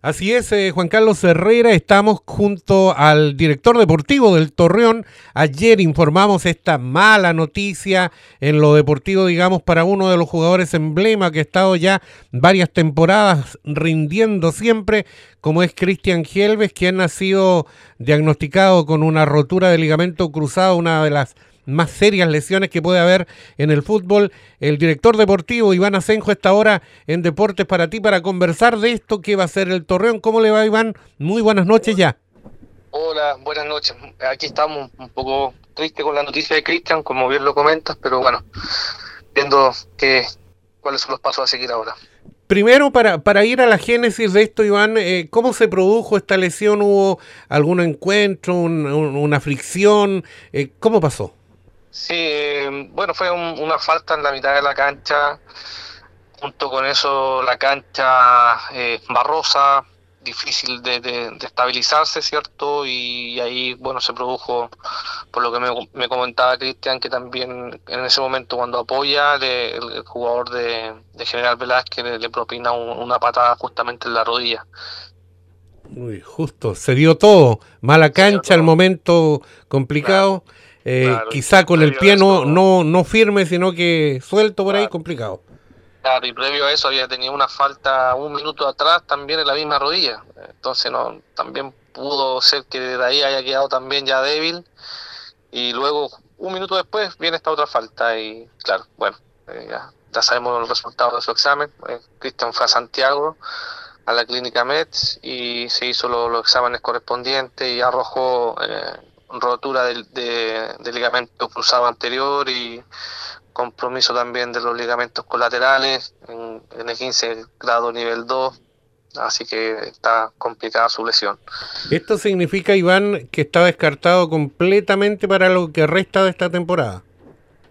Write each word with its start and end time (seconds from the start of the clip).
Así 0.00 0.32
es, 0.32 0.52
eh, 0.52 0.70
Juan 0.70 0.86
Carlos 0.86 1.24
Herrera, 1.24 1.72
estamos 1.72 2.20
junto 2.24 2.96
al 2.96 3.36
director 3.36 3.76
deportivo 3.76 4.36
del 4.36 4.52
Torreón. 4.52 5.04
Ayer 5.34 5.80
informamos 5.80 6.46
esta 6.46 6.78
mala 6.78 7.32
noticia 7.32 8.12
en 8.38 8.60
lo 8.60 8.76
deportivo, 8.76 9.26
digamos, 9.26 9.60
para 9.60 9.82
uno 9.82 10.08
de 10.08 10.16
los 10.16 10.28
jugadores 10.28 10.72
emblema 10.72 11.32
que 11.32 11.40
ha 11.40 11.42
estado 11.42 11.74
ya 11.74 12.00
varias 12.30 12.72
temporadas 12.72 13.58
rindiendo 13.64 14.52
siempre, 14.52 15.04
como 15.40 15.64
es 15.64 15.74
Cristian 15.74 16.24
Gielves, 16.24 16.72
quien 16.72 17.00
ha 17.00 17.08
sido 17.08 17.66
diagnosticado 17.98 18.86
con 18.86 19.02
una 19.02 19.24
rotura 19.24 19.68
de 19.68 19.78
ligamento 19.78 20.30
cruzado, 20.30 20.76
una 20.76 21.02
de 21.02 21.10
las 21.10 21.34
más 21.68 21.90
serias 21.90 22.28
lesiones 22.28 22.70
que 22.70 22.82
puede 22.82 22.98
haber 22.98 23.28
en 23.58 23.70
el 23.70 23.82
fútbol. 23.82 24.32
El 24.58 24.78
director 24.78 25.16
deportivo 25.16 25.74
Iván 25.74 25.94
Asenjo 25.94 26.32
está 26.32 26.48
ahora 26.48 26.82
en 27.06 27.22
Deportes 27.22 27.66
para 27.66 27.90
ti 27.90 28.00
para 28.00 28.22
conversar 28.22 28.78
de 28.78 28.92
esto 28.92 29.20
que 29.20 29.36
va 29.36 29.44
a 29.44 29.48
ser 29.48 29.68
el 29.68 29.84
Torreón. 29.84 30.20
¿Cómo 30.20 30.40
le 30.40 30.50
va 30.50 30.64
Iván? 30.64 30.94
Muy 31.18 31.42
buenas 31.42 31.66
noches 31.66 31.94
ya. 31.94 32.16
Hola, 32.90 33.36
buenas 33.42 33.66
noches. 33.66 33.94
Aquí 34.30 34.46
estamos 34.46 34.90
un 34.98 35.10
poco 35.10 35.52
tristes 35.74 36.04
con 36.04 36.14
la 36.14 36.22
noticia 36.22 36.56
de 36.56 36.62
Cristian, 36.62 37.02
como 37.02 37.28
bien 37.28 37.44
lo 37.44 37.54
comentas, 37.54 37.96
pero 38.02 38.20
bueno, 38.20 38.42
viendo 39.34 39.72
que, 39.98 40.24
cuáles 40.80 41.02
son 41.02 41.12
los 41.12 41.20
pasos 41.20 41.44
a 41.44 41.46
seguir 41.46 41.70
ahora. 41.70 41.94
Primero, 42.46 42.90
para, 42.90 43.18
para 43.18 43.44
ir 43.44 43.60
a 43.60 43.66
la 43.66 43.76
génesis 43.76 44.32
de 44.32 44.42
esto, 44.42 44.64
Iván, 44.64 44.96
eh, 44.96 45.28
¿cómo 45.30 45.52
se 45.52 45.68
produjo 45.68 46.16
esta 46.16 46.38
lesión? 46.38 46.80
¿Hubo 46.80 47.20
algún 47.50 47.80
encuentro, 47.80 48.54
una 48.54 49.38
fricción? 49.38 50.24
Eh, 50.54 50.70
¿Cómo 50.80 50.98
pasó? 50.98 51.34
Sí, 51.90 52.60
bueno, 52.90 53.14
fue 53.14 53.30
una 53.30 53.78
falta 53.78 54.14
en 54.14 54.22
la 54.22 54.32
mitad 54.32 54.54
de 54.54 54.62
la 54.62 54.74
cancha, 54.74 55.38
junto 56.40 56.70
con 56.70 56.86
eso 56.86 57.42
la 57.42 57.56
cancha 57.58 58.58
eh, 58.72 59.00
barrosa, 59.08 59.84
difícil 60.20 60.82
de, 60.82 61.36
estabilizarse, 61.40 62.22
¿cierto? 62.22 62.84
Y 62.86 63.40
ahí, 63.40 63.74
bueno, 63.74 64.00
se 64.00 64.12
produjo, 64.12 64.70
por 65.30 65.42
lo 65.42 65.52
que 65.52 65.60
me, 65.94 66.08
comentaba 66.08 66.58
Cristian, 66.58 67.00
que 67.00 67.08
también 67.08 67.80
en 67.86 68.04
ese 68.04 68.20
momento 68.20 68.56
cuando 68.56 68.80
apoya, 68.80 69.36
el, 69.36 70.04
jugador 70.06 70.50
de, 70.50 70.94
General 71.24 71.56
Velázquez 71.56 72.04
le, 72.20 72.30
propina 72.30 72.72
una 72.72 73.18
patada 73.18 73.56
justamente 73.56 74.08
en 74.08 74.14
la 74.14 74.24
rodilla. 74.24 74.66
Muy 75.88 76.20
justo, 76.20 76.74
se 76.74 76.94
dio 76.94 77.16
todo, 77.16 77.60
mala 77.80 78.10
cancha, 78.10 78.54
el 78.54 78.62
momento 78.62 79.42
complicado. 79.68 80.44
Eh, 80.84 81.18
quizá 81.30 81.66
con 81.66 81.82
el 81.82 81.96
pie 81.96 82.16
no, 82.16 82.44
no, 82.46 83.04
firme, 83.04 83.46
sino 83.46 83.72
que 83.72 84.22
suelto 84.24 84.64
por 84.64 84.76
ahí, 84.76 84.88
complicado. 84.88 85.42
Claro, 86.02 86.26
y 86.26 86.32
previo 86.32 86.64
a 86.64 86.72
eso 86.72 86.88
había 86.88 87.08
tenido 87.08 87.32
una 87.32 87.48
falta 87.48 88.14
un 88.14 88.32
minuto 88.32 88.66
atrás 88.66 89.02
también 89.06 89.40
en 89.40 89.46
la 89.46 89.54
misma 89.54 89.78
rodilla. 89.78 90.24
Entonces 90.48 90.90
no 90.90 91.20
también 91.34 91.74
pudo 91.92 92.40
ser 92.40 92.64
que 92.64 92.80
de 92.80 93.04
ahí 93.04 93.22
haya 93.22 93.42
quedado 93.42 93.68
también 93.68 94.06
ya 94.06 94.22
débil. 94.22 94.64
Y 95.50 95.72
luego, 95.72 96.10
un 96.38 96.54
minuto 96.54 96.76
después, 96.76 97.18
viene 97.18 97.36
esta 97.36 97.50
otra 97.50 97.66
falta. 97.66 98.18
Y 98.18 98.48
claro, 98.62 98.86
bueno, 98.96 99.16
eh, 99.48 99.66
ya, 99.68 99.92
ya, 100.12 100.22
sabemos 100.22 100.60
los 100.60 100.68
resultados 100.68 101.16
de 101.16 101.22
su 101.22 101.30
examen. 101.30 101.70
Eh, 101.88 101.98
Cristian 102.18 102.52
fue 102.52 102.64
a 102.64 102.68
Santiago, 102.68 103.36
a 104.08 104.12
la 104.14 104.24
clínica 104.24 104.64
METS, 104.64 105.20
y 105.22 105.68
se 105.68 105.84
hizo 105.84 106.08
los 106.08 106.40
exámenes 106.40 106.80
correspondientes 106.80 107.68
y 107.68 107.82
arrojó 107.82 108.56
rotura 109.28 109.84
del, 109.84 110.10
de, 110.14 110.92
ligamento 110.94 111.50
cruzado 111.50 111.86
anterior 111.86 112.48
y 112.48 112.82
compromiso 113.52 114.14
también 114.14 114.50
de 114.50 114.62
los 114.62 114.74
ligamentos 114.74 115.26
colaterales 115.26 116.14
en, 116.26 116.62
el 116.88 116.96
15 116.96 117.44
grado 117.60 117.92
nivel 117.92 118.26
2, 118.26 118.58
así 119.16 119.44
que 119.44 119.72
está 119.80 120.32
complicada 120.38 120.88
su 120.88 121.04
lesión. 121.04 121.38
¿Esto 121.90 122.16
significa, 122.16 122.74
Iván, 122.74 123.28
que 123.30 123.42
está 123.42 123.62
descartado 123.66 124.30
completamente 124.30 125.28
para 125.28 125.50
lo 125.50 125.70
que 125.70 125.86
resta 125.86 126.24
de 126.24 126.30
esta 126.30 126.48
temporada? 126.48 127.02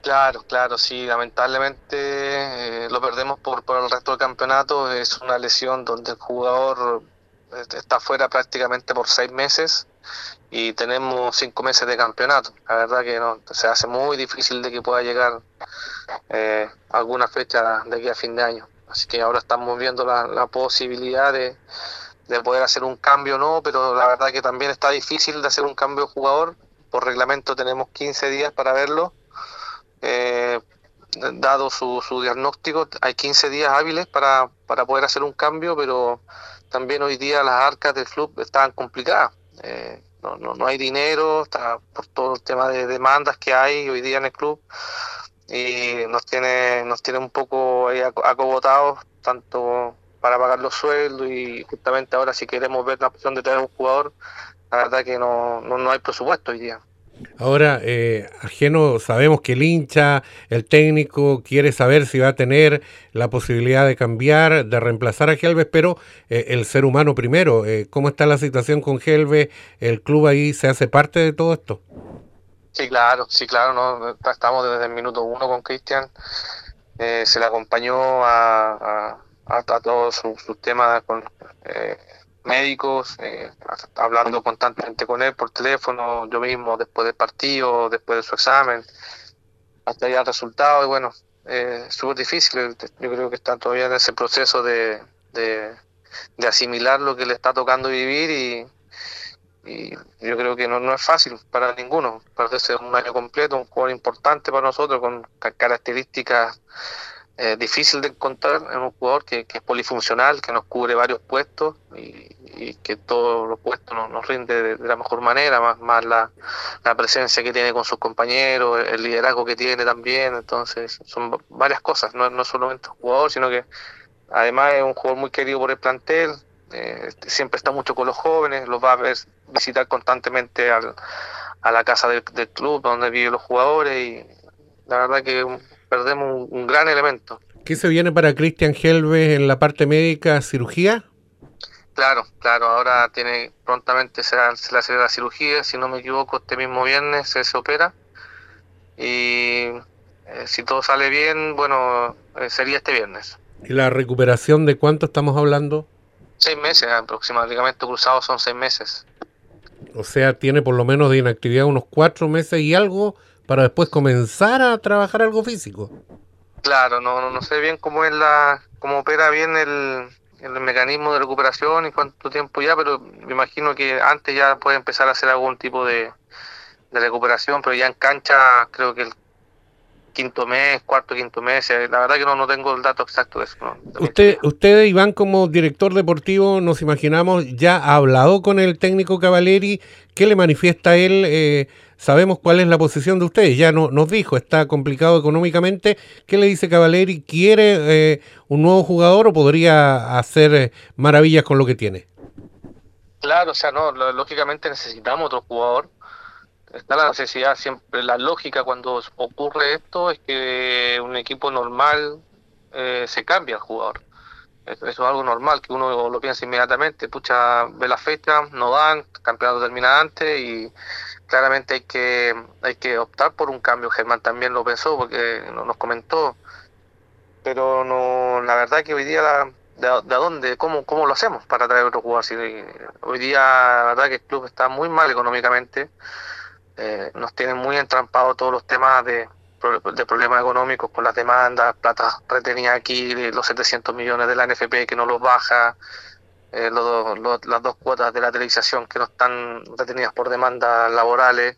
Claro, 0.02 0.44
claro, 0.44 0.78
sí, 0.78 1.06
lamentablemente 1.06 2.86
eh, 2.86 2.90
lo 2.90 3.02
perdemos 3.02 3.40
por, 3.40 3.64
por 3.64 3.84
el 3.84 3.90
resto 3.90 4.12
del 4.12 4.20
campeonato, 4.20 4.92
es 4.92 5.18
una 5.22 5.38
lesión 5.38 5.84
donde 5.84 6.12
el 6.12 6.18
jugador 6.18 7.04
eh, 7.54 7.64
está 7.76 8.00
fuera 8.00 8.30
prácticamente 8.30 8.94
por 8.94 9.08
seis 9.08 9.32
meses 9.32 9.88
y 10.50 10.74
tenemos 10.74 11.36
cinco 11.36 11.64
meses 11.64 11.88
de 11.88 11.98
campeonato. 11.98 12.54
La 12.68 12.76
verdad 12.76 13.04
que 13.04 13.20
no, 13.20 13.40
se 13.52 13.68
hace 13.68 13.88
muy 13.88 14.18
difícil 14.18 14.62
de 14.62 14.72
que 14.72 14.82
pueda 14.82 15.02
llegar 15.02 15.42
eh, 16.30 16.70
alguna 16.90 17.28
fecha 17.28 17.84
de 17.86 17.98
aquí 17.98 18.10
a 18.10 18.16
fin 18.16 18.36
de 18.36 18.44
año. 18.44 18.68
Así 18.88 19.08
que 19.08 19.22
ahora 19.22 19.40
estamos 19.40 19.78
viendo 19.78 20.06
la, 20.06 20.48
posibilidad 20.48 21.34
de, 21.34 21.58
poder 22.44 22.64
hacer 22.64 22.84
un 22.84 22.96
cambio 22.96 23.38
no, 23.38 23.62
pero 23.62 23.96
la 23.96 24.08
verdad 24.08 24.32
que 24.32 24.42
también 24.42 24.72
está 24.72 24.90
difícil 24.90 25.42
de 25.42 25.48
hacer 25.48 25.66
un 25.66 25.76
cambio 25.76 26.06
de 26.06 26.12
jugador. 26.12 26.56
Por 26.90 27.06
reglamento 27.06 27.56
tenemos 27.56 27.90
15 27.90 28.30
días 28.30 28.54
para 28.54 28.72
verlo. 28.72 29.14
Dado 31.12 31.70
su, 31.70 32.04
su 32.08 32.22
diagnóstico, 32.22 32.88
hay 33.02 33.14
15 33.14 33.50
días 33.50 33.72
hábiles 33.72 34.08
para, 34.08 34.50
para 34.68 34.86
poder 34.86 35.06
hacer 35.06 35.24
un 35.24 35.32
cambio, 35.32 35.76
pero 35.76 36.22
también 36.70 37.02
hoy 37.02 37.18
día 37.18 37.44
las 37.44 37.62
arcas 37.64 37.94
del 37.94 38.06
club 38.06 38.38
están 38.40 38.72
complicadas. 38.72 39.32
Eh, 39.64 40.04
no, 40.22 40.36
no, 40.38 40.54
no, 40.54 40.68
hay 40.68 40.78
dinero, 40.78 41.44
está 41.44 41.80
por 41.94 42.08
todo 42.08 42.36
el 42.36 42.42
tema 42.42 42.68
de 42.70 42.88
demandas 42.88 43.38
que 43.38 43.54
hay 43.54 43.88
hoy 43.90 44.02
día 44.02 44.18
en 44.18 44.26
el 44.26 44.32
club 44.32 44.60
y 45.48 46.06
nos 46.10 46.26
tiene, 46.26 46.84
nos 46.86 47.02
tiene 47.02 47.20
un 47.20 47.30
poco 47.30 47.90
acogotados, 48.24 49.00
tanto 49.22 49.96
para 50.20 50.38
pagar 50.38 50.60
los 50.60 50.74
sueldos 50.74 51.28
y 51.30 51.64
justamente 51.64 52.16
ahora 52.16 52.34
si 52.34 52.46
queremos 52.48 52.86
ver 52.86 53.00
la 53.00 53.08
opción 53.08 53.36
de 53.36 53.44
tener 53.44 53.60
un 53.60 53.70
jugador, 53.70 54.14
la 54.72 54.78
verdad 54.78 55.06
que 55.06 55.18
no, 55.18 55.62
no, 55.62 55.78
no 55.78 55.92
hay 55.92 56.00
presupuesto 56.00 56.52
hoy 56.52 56.60
día. 56.60 56.82
Ahora, 57.38 57.80
eh, 57.84 58.30
ajeno, 58.42 59.00
sabemos 59.00 59.42
que 59.42 59.54
el 59.54 59.64
hincha, 59.64 60.24
el 60.50 60.66
técnico, 60.66 61.44
quiere 61.44 61.72
saber 61.72 62.06
si 62.06 62.20
va 62.20 62.30
a 62.30 62.36
tener 62.36 62.82
la 63.12 63.30
posibilidad 63.30 63.86
de 63.86 63.96
cambiar, 63.96 64.66
de 64.66 64.80
reemplazar 64.80 65.30
a 65.30 65.36
Gelves, 65.36 65.68
pero 65.72 65.98
eh, 66.30 66.46
el 66.50 66.66
ser 66.66 66.86
humano 66.86 67.16
primero. 67.16 67.66
Eh, 67.66 67.88
¿Cómo 67.90 68.10
está 68.10 68.26
la 68.26 68.38
situación 68.38 68.82
con 68.82 69.00
Gelves? 69.00 69.50
¿El 69.80 70.02
club 70.02 70.28
ahí 70.28 70.54
se 70.54 70.68
hace 70.68 70.88
parte 70.88 71.20
de 71.20 71.34
todo 71.34 71.54
esto? 71.54 71.82
Sí, 72.72 72.90
claro, 72.90 73.26
sí, 73.30 73.48
claro. 73.48 73.74
¿no? 73.74 74.18
Estamos 74.30 74.70
desde 74.70 74.86
el 74.86 74.94
minuto 74.94 75.24
uno 75.24 75.48
con 75.48 75.62
Cristian. 75.62 76.10
Eh, 77.00 77.24
se 77.26 77.40
le 77.40 77.46
acompañó 77.46 77.96
a, 78.24 79.20
a, 79.46 79.64
todos 79.82 80.16
sus, 80.16 80.60
temas 80.60 81.04
con 81.04 81.24
médicos, 82.48 83.18
eh, 83.20 83.52
hablando 83.96 84.42
constantemente 84.42 85.06
con 85.06 85.22
él 85.22 85.36
por 85.36 85.52
teléfono, 85.52 86.28
yo 86.30 86.40
mismo 86.40 86.78
después 86.78 87.06
del 87.06 87.16
partido, 87.16 87.90
después 87.90 88.18
de 88.18 88.24
su 88.24 88.36
examen, 88.36 88.84
hasta 89.86 90.10
ya 90.10 90.22
el 90.22 90.26
resultado, 90.26 90.84
y 90.84 90.88
bueno, 90.88 91.12
eh, 91.46 91.86
súper 91.90 92.18
difícil, 92.18 92.76
yo 93.00 93.12
creo 93.12 93.30
que 93.30 93.36
está 93.36 93.58
todavía 93.58 93.86
en 93.86 93.94
ese 93.94 94.14
proceso 94.14 94.64
de, 94.64 95.02
de, 95.34 95.76
asimilar 96.48 97.00
lo 97.00 97.16
que 97.16 97.26
le 97.26 97.34
está 97.34 97.54
tocando 97.54 97.90
vivir 97.90 98.30
y, 98.30 98.68
y 99.70 99.92
yo 100.20 100.38
creo 100.38 100.56
que 100.56 100.68
no, 100.68 100.80
no 100.80 100.94
es 100.94 101.02
fácil 101.02 101.38
para 101.52 101.76
ninguno, 101.76 102.22
parece 102.36 102.76
un 102.76 102.96
año 102.96 103.14
completo, 103.14 103.58
un 103.58 103.66
jugador 103.66 103.92
importante 103.92 104.52
para 104.52 104.68
nosotros 104.68 105.00
con 105.00 105.28
características 105.58 106.62
eh, 107.40 107.56
difícil 107.56 108.02
de 108.02 108.08
encontrar 108.08 108.64
en 108.72 108.80
un 108.80 108.92
jugador 108.92 109.24
que, 109.24 109.46
es 109.48 109.62
polifuncional, 109.62 110.42
que 110.42 110.52
nos 110.52 110.66
cubre 110.66 110.96
varios 110.96 111.20
puestos 111.20 111.76
y, 111.96 112.36
que 112.82 112.96
todos 112.96 113.48
los 113.48 113.60
puestos 113.60 113.96
nos, 114.10 114.28
rinde 114.28 114.76
de, 114.76 114.88
la 114.88 114.96
mejor 114.96 115.22
manera, 115.22 115.76
más, 115.76 116.04
la, 116.04 116.32
presencia 116.98 117.44
que 117.44 117.54
tiene 117.54 117.72
con 117.74 117.86
sus 117.86 118.00
compañeros, 118.00 118.80
el 118.88 119.04
liderazgo 119.04 119.46
que 119.46 119.56
tiene 119.56 119.86
también, 119.86 120.34
entonces 120.34 121.00
son 121.06 121.38
varias 121.50 121.82
cosas, 121.82 122.16
no, 122.16 122.28
no 122.32 122.44
solamente 122.44 122.90
un 122.90 122.96
jugador, 122.96 123.32
sino 123.32 123.50
que 123.50 123.66
además 124.32 124.74
es 124.74 124.82
un 124.82 124.96
jugador 124.96 125.20
muy 125.20 125.30
querido 125.30 125.60
por 125.60 125.70
el 125.70 125.78
plantel, 125.78 126.32
eh, 126.72 127.10
siempre 127.28 127.58
está 127.58 127.70
mucho 127.70 127.94
con 127.94 128.08
los 128.08 128.18
jóvenes, 128.18 128.68
los 128.68 128.84
va 128.84 128.94
a 128.94 128.96
ver, 128.96 129.16
visitar 129.50 129.88
constantemente 129.88 130.72
al, 130.72 130.96
a 131.62 131.72
la 131.72 131.84
casa 131.84 132.08
del, 132.08 132.24
del 132.34 132.50
club 132.50 132.82
donde 132.82 133.12
viven 133.12 133.34
los 133.34 133.44
jugadores 133.44 133.96
y 133.96 134.26
la 134.88 134.98
verdad 134.98 135.22
que 135.24 135.46
perdemos 135.90 136.48
un, 136.50 136.68
gran 136.68 136.88
elemento. 136.88 137.40
¿Qué 137.66 137.76
se 137.76 137.88
viene 137.88 138.12
para 138.12 138.34
Cristian 138.36 138.76
Helves 138.82 139.36
en 139.36 139.48
la 139.48 139.60
parte 139.60 139.86
médica, 139.86 140.42
cirugía? 140.42 141.04
Claro, 141.94 142.26
claro, 142.40 142.68
ahora 142.68 143.10
tiene 143.10 143.52
prontamente 143.66 144.22
se, 144.24 144.36
se 144.56 144.72
le 144.72 144.80
hace 144.80 144.94
la 144.94 145.10
cirugía, 145.10 145.64
si 145.64 145.78
no 145.78 145.88
me 145.88 146.00
equivoco, 146.00 146.38
este 146.38 146.56
mismo 146.56 146.84
viernes 146.84 147.30
se, 147.30 147.58
opera. 147.58 147.94
Y 148.98 149.70
eh, 150.28 150.46
si 150.46 150.64
todo 150.64 150.84
sale 150.84 151.10
bien, 151.10 151.56
bueno, 151.56 152.16
eh, 152.40 152.50
sería 152.50 152.78
este 152.78 152.94
viernes. 152.94 153.38
¿Y 153.64 153.74
la 153.74 153.90
recuperación 153.90 154.66
de 154.66 154.78
cuánto 154.78 155.08
estamos 155.08 155.36
hablando? 155.36 155.88
Seis 156.38 156.58
meses 156.58 156.88
aproximadamente, 156.90 157.86
cruzado 157.86 158.22
son 158.22 158.38
seis 158.38 158.56
meses. 158.56 159.06
O 159.96 160.04
sea, 160.04 160.38
tiene 160.38 160.62
por 160.62 160.76
lo 160.76 160.86
menos 160.86 161.10
de 161.10 161.18
inactividad 161.18 161.66
unos 161.66 161.86
cuatro 161.90 162.28
meses 162.28 162.60
y 162.62 162.76
algo 162.76 163.16
para 163.48 163.64
después 163.64 163.90
comenzar 163.90 164.62
a 164.62 164.78
trabajar 164.78 165.24
algo 165.24 165.44
físico. 165.44 165.90
Claro, 166.62 167.02
no, 167.02 167.32
no, 167.32 167.42
sé 167.42 167.60
bien 167.60 167.78
cómo 167.78 168.04
es 168.04 168.12
la, 168.14 168.62
cómo 168.80 169.00
opera 169.00 169.30
bien 169.30 169.56
el, 169.56 170.10
el 170.42 170.60
mecanismo 170.60 171.14
de 171.14 171.20
recuperación 171.20 171.86
y 171.86 171.92
cuánto 171.92 172.30
tiempo 172.30 172.62
ya, 172.62 172.76
pero 172.76 173.00
me 173.00 173.32
imagino 173.32 173.74
que 173.74 174.02
antes 174.02 174.36
ya 174.36 174.58
puede 174.58 174.78
empezar 174.78 175.08
a 175.08 175.12
hacer 175.12 175.30
algún 175.30 175.58
tipo 175.58 175.86
de, 175.86 176.12
de 176.92 177.00
recuperación, 177.00 177.62
pero 177.62 177.74
ya 177.74 177.88
en 177.88 177.94
cancha 177.94 178.68
creo 178.72 178.94
que 178.94 179.04
el 179.04 179.14
quinto 180.18 180.48
mes, 180.48 180.82
cuarto, 180.84 181.14
quinto 181.14 181.44
mes. 181.44 181.70
Eh, 181.70 181.88
la 181.90 182.00
verdad 182.00 182.16
que 182.16 182.26
no, 182.26 182.36
no 182.36 182.48
tengo 182.48 182.76
el 182.76 182.82
dato 182.82 183.04
exacto 183.04 183.38
de 183.38 183.46
eso. 183.46 183.56
Usted, 184.00 184.38
usted, 184.42 184.84
Iván, 184.86 185.14
como 185.14 185.48
director 185.48 185.94
deportivo, 185.94 186.60
nos 186.60 186.82
imaginamos, 186.82 187.46
ya 187.56 187.78
ha 187.78 187.96
hablado 187.96 188.42
con 188.42 188.60
el 188.60 188.80
técnico 188.80 189.20
Cavaleri. 189.20 189.80
¿Qué 190.16 190.26
le 190.26 190.36
manifiesta 190.36 190.98
él? 190.98 191.24
Eh, 191.28 191.68
sabemos 191.98 192.40
cuál 192.40 192.60
es 192.60 192.68
la 192.68 192.78
posición 192.78 193.20
de 193.20 193.26
ustedes. 193.26 193.58
Ya 193.58 193.72
no, 193.72 193.90
nos 193.92 194.10
dijo, 194.10 194.38
está 194.38 194.68
complicado 194.68 195.20
económicamente. 195.20 195.98
¿Qué 196.26 196.38
le 196.38 196.46
dice 196.46 196.70
Cavaleri? 196.70 197.22
¿Quiere 197.22 198.14
eh, 198.14 198.22
un 198.48 198.62
nuevo 198.62 198.84
jugador 198.84 199.28
o 199.28 199.34
podría 199.34 200.18
hacer 200.18 200.72
maravillas 200.96 201.44
con 201.44 201.58
lo 201.58 201.66
que 201.66 201.76
tiene? 201.76 202.08
Claro, 203.20 203.52
o 203.52 203.56
sea, 203.56 203.72
no, 203.72 203.92
lógicamente 203.92 204.70
necesitamos 204.70 205.26
otro 205.26 205.44
jugador 205.48 205.90
está 206.74 206.96
la 206.96 207.08
necesidad 207.08 207.56
siempre, 207.56 208.04
la 208.04 208.18
lógica 208.18 208.64
cuando 208.64 209.02
ocurre 209.16 209.76
esto 209.76 210.12
es 210.12 210.20
que 210.20 211.00
un 211.04 211.16
equipo 211.16 211.52
normal 211.52 212.20
eh, 212.74 213.06
se 213.08 213.26
cambia 213.26 213.56
el 213.56 213.62
jugador. 213.62 214.02
Eso, 214.68 214.86
es 214.88 215.00
algo 215.00 215.24
normal, 215.24 215.62
que 215.62 215.74
uno 215.74 216.10
lo 216.10 216.20
piensa 216.20 216.46
inmediatamente, 216.46 217.08
pucha, 217.10 217.66
ve 217.66 217.88
la 217.88 217.98
fecha, 217.98 218.42
no 218.52 218.72
dan, 218.72 219.04
campeonato 219.22 219.62
termina 219.62 220.00
antes 220.02 220.40
y 220.40 220.74
claramente 221.26 221.76
hay 221.76 221.82
que 221.82 222.36
hay 222.62 222.76
que 222.76 222.98
optar 223.00 223.34
por 223.34 223.50
un 223.50 223.60
cambio. 223.60 223.90
Germán 223.90 224.22
también 224.22 224.54
lo 224.54 224.64
pensó 224.64 224.98
porque 224.98 225.44
nos 225.54 225.78
comentó, 225.78 226.36
pero 227.44 227.84
no 227.84 228.42
la 228.44 228.56
verdad 228.56 228.84
que 228.84 228.94
hoy 228.94 229.06
día 229.06 229.22
de, 229.78 229.88
de, 230.04 230.16
dónde, 230.16 230.58
cómo, 230.58 230.84
cómo 230.86 231.06
lo 231.06 231.14
hacemos 231.14 231.46
para 231.46 231.68
traer 231.68 231.86
otro 231.86 232.02
jugador. 232.02 232.26
hoy 233.02 233.20
día 233.20 233.40
la 233.40 233.84
verdad 233.96 234.08
que 234.10 234.16
el 234.16 234.22
club 234.22 234.46
está 234.46 234.70
muy 234.70 234.90
mal 234.90 235.10
económicamente 235.12 235.90
eh, 236.78 237.12
nos 237.16 237.34
tienen 237.34 237.58
muy 237.58 237.76
entrampados 237.78 238.38
todos 238.38 238.52
los 238.52 238.66
temas 238.66 239.04
de, 239.04 239.28
de 239.96 240.06
problemas 240.06 240.42
económicos 240.42 240.92
con 240.92 241.04
las 241.04 241.16
demandas, 241.16 241.76
plata 241.78 242.20
retenida 242.30 242.74
aquí, 242.74 243.14
los 243.32 243.46
700 243.46 243.94
millones 243.96 244.28
de 244.28 244.36
la 244.36 244.46
NFP 244.46 244.86
que 244.88 244.96
no 244.96 245.06
los 245.06 245.20
baja, 245.20 245.76
eh, 246.52 246.70
las 246.72 247.62
dos 247.64 247.76
cuotas 247.78 248.14
de 248.14 248.22
la 248.22 248.32
televisación 248.32 248.88
que 248.88 249.00
no 249.00 249.06
están 249.06 249.64
retenidas 249.78 250.14
por 250.14 250.30
demandas 250.30 250.92
laborales. 250.92 251.58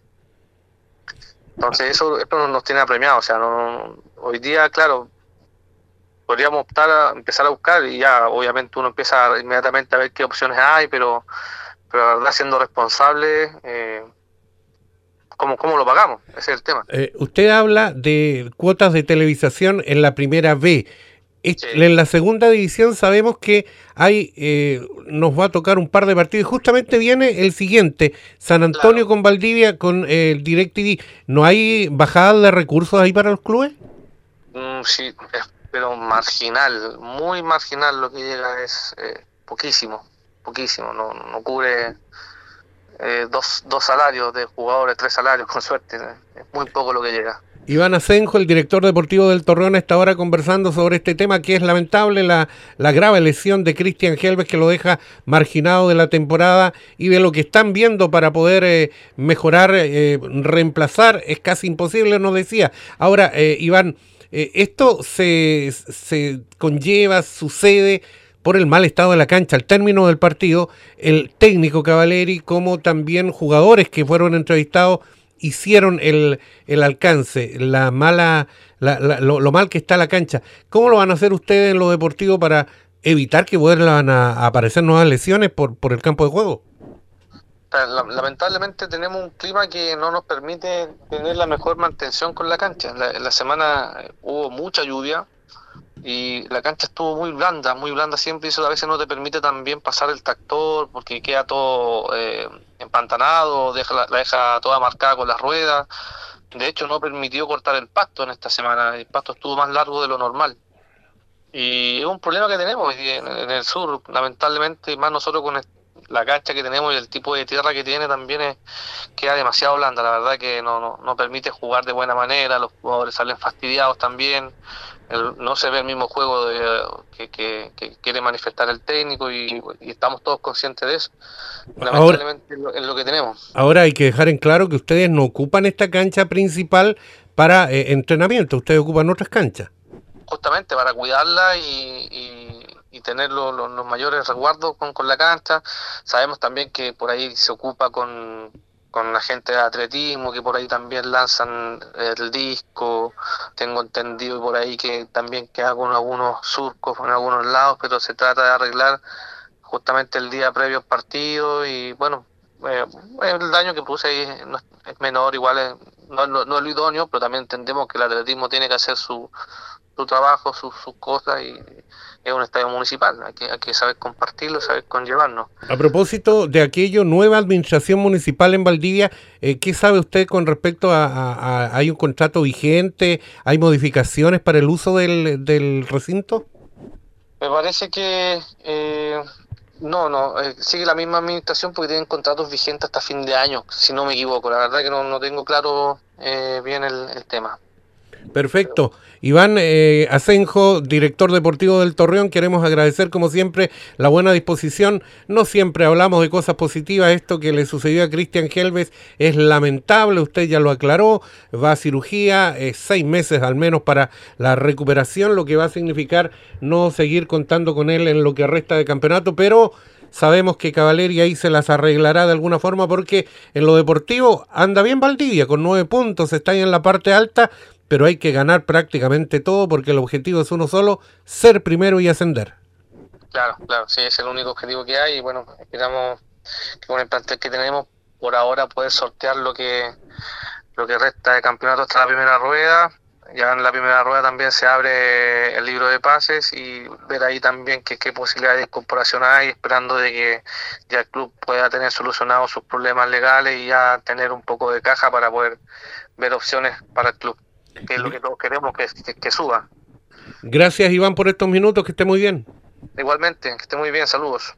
Entonces 1.55 1.91
eso, 1.91 2.17
eso 2.17 2.47
nos 2.47 2.63
tiene 2.63 2.81
apremiados. 2.81 3.19
O 3.19 3.27
sea, 3.27 3.37
no, 3.37 3.97
hoy 4.17 4.39
día, 4.39 4.69
claro, 4.69 5.09
podríamos 6.25 6.61
optar 6.61 6.89
a 6.89 7.09
empezar 7.11 7.45
a 7.45 7.49
buscar 7.49 7.83
y 7.85 7.99
ya 7.99 8.29
obviamente 8.29 8.79
uno 8.79 8.89
empieza 8.89 9.37
inmediatamente 9.39 9.95
a 9.95 9.99
ver 9.99 10.11
qué 10.11 10.23
opciones 10.23 10.57
hay, 10.57 10.87
pero, 10.87 11.25
pero 11.91 12.07
la 12.07 12.15
verdad 12.15 12.31
siendo 12.31 12.59
responsable... 12.59 13.51
Eh, 13.63 14.05
¿Cómo, 15.39 15.55
¿Cómo 15.55 15.77
lo 15.77 15.85
pagamos? 15.85 16.19
Ese 16.31 16.51
es 16.51 16.57
el 16.57 16.63
tema. 16.63 16.83
Eh, 16.89 17.13
usted 17.15 17.49
habla 17.49 17.93
de 17.93 18.51
cuotas 18.57 18.91
de 18.91 19.03
televisación 19.03 19.81
en 19.85 20.01
la 20.01 20.13
primera 20.13 20.53
B. 20.53 20.85
En 21.43 21.95
la 21.95 22.05
segunda 22.05 22.49
división 22.49 22.93
sabemos 22.93 23.37
que 23.37 23.65
hay 23.95 24.33
eh, 24.35 24.85
nos 25.05 25.39
va 25.39 25.45
a 25.45 25.49
tocar 25.49 25.77
un 25.77 25.87
par 25.87 26.07
de 26.07 26.13
partidos. 26.13 26.45
Justamente 26.45 26.97
viene 26.97 27.45
el 27.45 27.53
siguiente, 27.53 28.13
San 28.37 28.63
Antonio 28.63 29.07
con 29.07 29.23
Valdivia 29.23 29.77
con 29.77 30.03
eh, 30.09 30.31
el 30.31 30.43
DirecTV. 30.43 31.01
¿No 31.27 31.45
hay 31.45 31.87
bajada 31.89 32.37
de 32.41 32.51
recursos 32.51 32.99
ahí 32.99 33.13
para 33.13 33.29
los 33.29 33.39
clubes? 33.39 33.71
Mm, 34.53 34.81
sí, 34.83 35.15
pero 35.71 35.95
marginal, 35.95 36.99
muy 36.99 37.43
marginal 37.43 38.01
lo 38.01 38.11
que 38.11 38.17
llega 38.17 38.61
es 38.61 38.93
poquísimo, 39.45 40.05
poquísimo, 40.43 40.91
no, 40.91 41.13
no 41.13 41.41
cubre 41.43 41.95
eh, 42.99 43.27
dos, 43.31 43.63
dos 43.67 43.85
salarios 43.85 44.33
de 44.33 44.45
jugadores, 44.45 44.97
tres 44.97 45.13
salarios, 45.13 45.47
con 45.47 45.61
suerte. 45.61 45.97
Es 46.35 46.43
muy 46.53 46.65
poco 46.65 46.91
lo 46.91 47.01
que 47.01 47.11
llega. 47.11 47.41
Iván 47.65 47.93
Asenjo, 47.93 48.37
el 48.37 48.47
director 48.47 48.83
deportivo 48.83 49.29
del 49.29 49.45
Torreón, 49.45 49.75
está 49.75 49.95
ahora 49.95 50.15
conversando 50.15 50.71
sobre 50.71 50.97
este 50.97 51.13
tema 51.13 51.41
que 51.41 51.55
es 51.55 51.61
lamentable, 51.61 52.23
la, 52.23 52.49
la 52.77 52.91
grave 52.91 53.21
lesión 53.21 53.63
de 53.63 53.75
Cristian 53.75 54.17
Helves 54.19 54.47
que 54.47 54.57
lo 54.57 54.67
deja 54.67 54.99
marginado 55.25 55.87
de 55.87 55.95
la 55.95 56.09
temporada 56.09 56.73
y 56.97 57.09
de 57.09 57.19
lo 57.19 57.31
que 57.31 57.41
están 57.41 57.71
viendo 57.71 58.09
para 58.09 58.33
poder 58.33 58.63
eh, 58.63 58.91
mejorar, 59.17 59.71
eh, 59.75 60.19
reemplazar, 60.21 61.21
es 61.27 61.39
casi 61.39 61.67
imposible, 61.67 62.17
nos 62.17 62.33
decía. 62.33 62.71
Ahora, 62.97 63.31
Iván, 63.35 63.97
esto 64.31 65.03
se, 65.03 65.71
se 65.71 66.41
conlleva, 66.57 67.21
sucede 67.21 68.01
por 68.41 68.55
el 68.55 68.67
mal 68.67 68.85
estado 68.85 69.11
de 69.11 69.17
la 69.17 69.27
cancha. 69.27 69.55
Al 69.55 69.65
término 69.65 70.07
del 70.07 70.17
partido, 70.17 70.69
el 70.97 71.31
técnico 71.37 71.83
Cavaleri, 71.83 72.39
como 72.39 72.79
también 72.79 73.31
jugadores 73.31 73.89
que 73.89 74.05
fueron 74.05 74.35
entrevistados, 74.35 74.99
hicieron 75.39 75.99
el, 76.01 76.39
el 76.67 76.83
alcance, 76.83 77.53
la 77.59 77.91
mala, 77.91 78.47
lo, 78.79 79.51
mal 79.51 79.69
que 79.69 79.77
está 79.77 79.97
la 79.97 80.07
cancha. 80.07 80.41
¿Cómo 80.69 80.89
lo 80.89 80.97
van 80.97 81.11
a 81.11 81.13
hacer 81.15 81.33
ustedes 81.33 81.71
en 81.71 81.79
lo 81.79 81.89
deportivo 81.89 82.39
para 82.39 82.67
evitar 83.01 83.45
que 83.45 83.57
vuelvan 83.57 84.09
a, 84.09 84.45
aparecer 84.45 84.83
nuevas 84.83 85.07
lesiones 85.07 85.49
por, 85.49 85.75
por 85.75 85.93
el 85.93 86.01
campo 86.01 86.25
de 86.25 86.31
juego? 86.31 86.63
Lamentablemente 87.71 88.87
tenemos 88.87 89.23
un 89.23 89.29
clima 89.29 89.67
que 89.69 89.95
no 89.95 90.11
nos 90.11 90.23
permite 90.23 90.89
tener 91.09 91.35
la 91.35 91.45
mejor 91.45 91.77
mantención 91.77 92.33
con 92.33 92.49
la 92.49 92.57
cancha. 92.57 92.93
la 92.93 93.31
semana 93.31 93.95
hubo 94.23 94.49
mucha 94.49 94.83
lluvia, 94.83 95.27
y 96.03 96.47
la 96.49 96.61
cancha 96.61 96.87
estuvo 96.87 97.15
muy 97.15 97.31
blanda, 97.31 97.75
muy 97.75 97.91
blanda 97.91 98.17
siempre 98.17 98.47
y 98.47 98.49
eso 98.49 98.65
a 98.65 98.69
veces 98.69 98.87
no 98.87 98.97
te 98.97 99.07
permite 99.07 99.41
también 99.41 99.81
pasar 99.81 100.09
el 100.09 100.23
tractor 100.23 100.89
porque 100.91 101.21
queda 101.21 101.45
todo 101.45 102.15
eh, 102.15 102.47
empantanado, 102.79 103.73
deja 103.73 103.93
la, 103.93 104.05
deja 104.05 104.59
toda 104.61 104.79
marcada 104.79 105.15
con 105.15 105.27
las 105.27 105.39
ruedas. 105.39 105.87
De 106.51 106.67
hecho 106.67 106.87
no 106.87 106.99
permitió 106.99 107.47
cortar 107.47 107.75
el 107.75 107.87
pasto 107.87 108.23
en 108.23 108.31
esta 108.31 108.49
semana, 108.49 108.95
el 108.95 109.05
pasto 109.05 109.33
estuvo 109.33 109.55
más 109.55 109.69
largo 109.69 110.01
de 110.01 110.07
lo 110.07 110.17
normal. 110.17 110.57
Y 111.51 111.99
es 111.99 112.05
un 112.05 112.19
problema 112.19 112.47
que 112.47 112.57
tenemos 112.57 112.93
en, 112.95 113.49
el 113.49 113.63
sur, 113.63 114.03
lamentablemente, 114.07 114.95
más 114.97 115.11
nosotros 115.11 115.41
con 115.41 115.57
la 116.09 116.25
cancha 116.25 116.53
que 116.53 116.63
tenemos 116.63 116.93
y 116.93 116.97
el 116.97 117.09
tipo 117.09 117.35
de 117.35 117.45
tierra 117.45 117.73
que 117.73 117.83
tiene 117.83 118.07
también 118.07 118.41
es, 118.41 118.57
queda 119.15 119.35
demasiado 119.35 119.77
blanda, 119.77 120.03
la 120.03 120.11
verdad 120.11 120.37
que 120.37 120.61
no, 120.61 120.79
no, 120.79 120.99
no 121.03 121.15
permite 121.15 121.49
jugar 121.49 121.85
de 121.85 121.91
buena 121.91 122.15
manera, 122.15 122.59
los 122.59 122.71
jugadores 122.81 123.15
salen 123.15 123.37
fastidiados 123.37 123.97
también 123.97 124.51
no 125.37 125.55
se 125.55 125.69
ve 125.69 125.79
el 125.79 125.85
mismo 125.85 126.07
juego 126.07 126.47
que, 127.11 127.71
quiere 128.01 128.21
manifestar 128.21 128.69
el 128.69 128.81
técnico 128.81 129.31
y, 129.31 129.61
estamos 129.81 130.21
todos 130.21 130.39
conscientes 130.39 130.87
de 130.87 130.95
eso. 130.95 131.11
Lamentablemente 131.77 132.53
es, 132.75 132.83
lo, 132.83 132.95
que 132.95 133.03
tenemos. 133.03 133.51
Ahora 133.55 133.81
hay 133.81 133.91
que 133.91 134.05
dejar 134.05 134.29
en 134.29 134.37
claro 134.37 134.69
que 134.69 134.75
ustedes 134.75 135.09
no 135.09 135.23
ocupan 135.23 135.65
esta 135.65 135.89
cancha 135.89 136.25
principal 136.25 136.97
para 137.35 137.71
eh, 137.71 137.91
entrenamiento, 137.91 138.57
ustedes 138.57 138.79
ocupan 138.79 139.09
otras 139.09 139.29
canchas. 139.29 139.71
Justamente 140.25 140.75
para 140.75 140.93
cuidarla 140.93 141.57
y, 141.57 142.48
tener 143.03 143.31
los 143.31 143.85
mayores 143.85 144.27
resguardos 144.27 144.75
con, 144.77 144.93
con 144.93 145.07
la 145.07 145.17
cancha. 145.17 145.61
Sabemos 146.03 146.39
también 146.39 146.71
que 146.71 146.93
por 146.93 147.09
ahí 147.09 147.35
se 147.35 147.51
ocupa 147.51 147.89
con 147.89 148.51
con 148.91 149.13
la 149.13 149.21
gente 149.21 149.51
de 149.51 149.59
atletismo 149.59 150.31
que 150.31 150.41
por 150.41 150.55
ahí 150.55 150.67
también 150.67 151.11
lanzan 151.11 151.79
el 151.95 152.31
disco 152.31 153.13
tengo 153.55 153.81
entendido 153.81 154.41
por 154.41 154.55
ahí 154.55 154.77
que 154.77 155.05
también 155.11 155.47
queda 155.47 155.75
con 155.75 155.91
algunos 155.91 156.45
surcos 156.45 156.97
en 156.99 157.09
algunos 157.09 157.45
lados 157.45 157.77
pero 157.79 157.99
se 157.99 158.15
trata 158.15 158.43
de 158.43 158.49
arreglar 158.49 158.99
justamente 159.61 160.17
el 160.17 160.29
día 160.29 160.51
previo 160.51 160.77
al 160.77 160.83
partido 160.83 161.65
y 161.65 161.93
bueno 161.93 162.25
eh, 162.67 162.85
el 163.21 163.51
daño 163.51 163.73
que 163.73 163.83
puse 163.83 164.07
ahí 164.07 164.21
es, 164.85 164.99
menor 164.99 165.35
igual 165.35 165.77
no, 166.07 166.25
no, 166.25 166.41
es 166.41 166.63
lo 166.63 166.69
idóneo 166.69 167.07
pero 167.07 167.21
también 167.21 167.43
entendemos 167.43 167.87
que 167.87 167.99
el 167.99 168.03
atletismo 168.03 168.49
tiene 168.49 168.67
que 168.67 168.73
hacer 168.73 168.97
su, 168.97 169.29
su 169.99 170.05
trabajo 170.05 170.53
sus 170.53 170.73
cosas 170.97 171.41
y 171.41 171.53
es 172.23 172.31
un 172.31 172.41
estadio 172.41 172.69
municipal, 172.69 173.21
hay 173.21 173.33
que, 173.33 173.51
hay 173.51 173.59
que 173.59 173.73
saber 173.73 173.97
compartirlo, 173.97 174.61
saber 174.61 174.85
conllevarnos. 174.85 175.47
A 175.67 175.75
propósito 175.75 176.47
de 176.47 176.61
aquello, 176.61 177.03
nueva 177.03 177.37
administración 177.37 177.99
municipal 177.99 178.53
en 178.53 178.63
Valdivia, 178.63 179.11
eh, 179.41 179.59
¿qué 179.59 179.73
sabe 179.73 179.99
usted 179.99 180.25
con 180.25 180.45
respecto 180.45 180.91
a, 180.93 181.75
hay 181.75 181.89
un 181.89 181.97
contrato 181.97 182.43
vigente, 182.43 183.19
hay 183.43 183.57
modificaciones 183.57 184.39
para 184.39 184.59
el 184.59 184.69
uso 184.69 184.95
del, 184.95 185.43
del 185.43 185.85
recinto? 185.89 186.45
Me 187.41 187.49
parece 187.49 187.89
que 187.89 188.39
eh, 188.63 189.21
no, 189.81 190.07
no, 190.07 190.39
eh, 190.39 190.55
sigue 190.59 190.85
la 190.85 190.95
misma 190.95 191.17
administración 191.17 191.73
porque 191.73 191.89
tienen 191.89 192.05
contratos 192.05 192.49
vigentes 192.49 192.85
hasta 192.85 193.01
fin 193.01 193.25
de 193.25 193.35
año, 193.35 193.65
si 193.69 193.91
no 193.91 194.05
me 194.05 194.13
equivoco, 194.13 194.49
la 194.49 194.59
verdad 194.59 194.81
que 194.81 194.89
no, 194.89 195.03
no 195.03 195.19
tengo 195.19 195.43
claro 195.43 195.99
bien 196.63 196.83
el 196.83 197.25
tema. 197.27 197.59
Perfecto. 198.33 198.91
Iván 199.21 199.55
eh, 199.57 200.07
Asenjo, 200.11 200.81
director 200.81 201.31
deportivo 201.31 201.81
del 201.81 201.95
Torreón, 201.95 202.29
queremos 202.29 202.63
agradecer 202.63 203.09
como 203.09 203.29
siempre 203.29 203.69
la 203.97 204.07
buena 204.07 204.31
disposición. 204.31 205.03
No 205.27 205.45
siempre 205.45 205.85
hablamos 205.85 206.21
de 206.21 206.29
cosas 206.29 206.55
positivas. 206.55 207.11
Esto 207.11 207.39
que 207.39 207.51
le 207.51 207.65
sucedió 207.65 208.03
a 208.03 208.09
Cristian 208.09 208.49
Helves 208.53 208.93
es 209.17 209.35
lamentable, 209.35 210.21
usted 210.21 210.47
ya 210.47 210.59
lo 210.59 210.69
aclaró. 210.69 211.21
Va 211.53 211.71
a 211.73 211.75
cirugía, 211.75 212.55
eh, 212.57 212.73
seis 212.73 213.03
meses 213.03 213.41
al 213.41 213.55
menos 213.55 213.81
para 213.81 214.09
la 214.37 214.55
recuperación, 214.55 215.35
lo 215.35 215.45
que 215.45 215.55
va 215.55 215.65
a 215.65 215.69
significar 215.69 216.31
no 216.61 216.91
seguir 216.91 217.27
contando 217.27 217.75
con 217.75 217.89
él 217.89 218.07
en 218.07 218.23
lo 218.23 218.35
que 218.35 218.47
resta 218.47 218.77
de 218.77 218.85
campeonato, 218.85 219.35
pero 219.35 219.73
sabemos 220.11 220.57
que 220.57 220.71
Cavaleria 220.71 221.23
ahí 221.23 221.35
se 221.35 221.49
las 221.49 221.69
arreglará 221.69 222.25
de 222.25 222.31
alguna 222.31 222.59
forma 222.59 222.87
porque 222.87 223.27
en 223.53 223.65
lo 223.65 223.75
deportivo 223.75 224.47
anda 224.51 224.81
bien 224.81 224.99
Valdivia 224.99 225.45
con 225.45 225.61
nueve 225.61 225.85
puntos, 225.85 226.33
está 226.33 226.51
ahí 226.51 226.61
en 226.61 226.71
la 226.71 226.81
parte 226.81 227.13
alta, 227.13 227.51
pero 227.89 228.05
hay 228.05 228.17
que 228.17 228.31
ganar 228.31 228.65
prácticamente 228.65 229.41
todo 229.41 229.67
porque 229.67 229.91
el 229.91 229.97
objetivo 229.97 230.41
es 230.41 230.51
uno 230.51 230.67
solo, 230.67 231.01
ser 231.25 231.63
primero 231.63 231.99
y 231.99 232.07
ascender. 232.07 232.53
Claro, 233.31 233.57
claro, 233.67 233.89
sí, 233.89 234.01
es 234.01 234.17
el 234.19 234.27
único 234.27 234.51
objetivo 234.51 234.85
que 234.85 234.97
hay 234.97 235.17
y 235.17 235.19
bueno, 235.19 235.45
esperamos 235.59 236.21
que 236.79 236.87
con 236.87 236.99
el 236.99 237.07
plantel 237.09 237.39
que 237.39 237.49
tenemos 237.49 237.87
por 238.19 238.35
ahora 238.35 238.67
poder 238.67 238.91
sortear 238.91 239.35
lo 239.35 239.53
que 239.53 239.91
lo 240.75 240.87
que 240.87 240.97
resta 240.97 241.33
de 241.33 241.41
campeonato 241.41 241.81
hasta 241.81 241.99
la 241.99 242.07
primera 242.07 242.37
rueda. 242.37 242.91
Ya 243.35 243.53
en 243.53 243.61
la 243.61 243.71
primera 243.71 244.03
rueda 244.03 244.23
también 244.23 244.51
se 244.51 244.65
abre 244.65 245.55
el 245.55 245.63
libro 245.65 245.87
de 245.87 245.99
pases 245.99 246.51
y 246.51 246.87
ver 247.07 247.23
ahí 247.23 247.39
también 247.39 247.83
qué, 247.83 247.99
qué 247.99 248.11
posibilidades 248.11 248.59
de 248.59 248.63
incorporación 248.63 249.23
hay, 249.23 249.49
esperando 249.49 249.97
de 249.97 250.11
que 250.11 250.43
ya 250.89 251.01
el 251.01 251.07
club 251.07 251.31
pueda 251.45 251.69
tener 251.69 251.91
solucionados 251.91 252.49
sus 252.49 252.63
problemas 252.63 253.07
legales 253.09 253.59
y 253.59 253.67
ya 253.67 254.01
tener 254.03 254.31
un 254.31 254.41
poco 254.41 254.71
de 254.71 254.81
caja 254.81 255.11
para 255.11 255.29
poder 255.29 255.59
ver 256.17 256.33
opciones 256.33 256.73
para 256.95 257.09
el 257.09 257.17
club 257.19 257.37
que 257.73 257.95
es 257.95 257.99
lo 257.99 258.11
que 258.11 258.19
todos 258.19 258.37
queremos 258.37 258.73
que, 258.73 259.13
que, 259.13 259.31
suba. 259.31 259.69
Gracias 260.41 260.91
Iván 260.91 261.15
por 261.15 261.27
estos 261.27 261.47
minutos, 261.47 261.83
que 261.83 261.91
esté 261.91 262.05
muy 262.05 262.19
bien. 262.19 262.45
Igualmente, 262.97 263.49
que 263.49 263.63
esté 263.63 263.77
muy 263.77 263.91
bien, 263.91 264.07
saludos. 264.07 264.55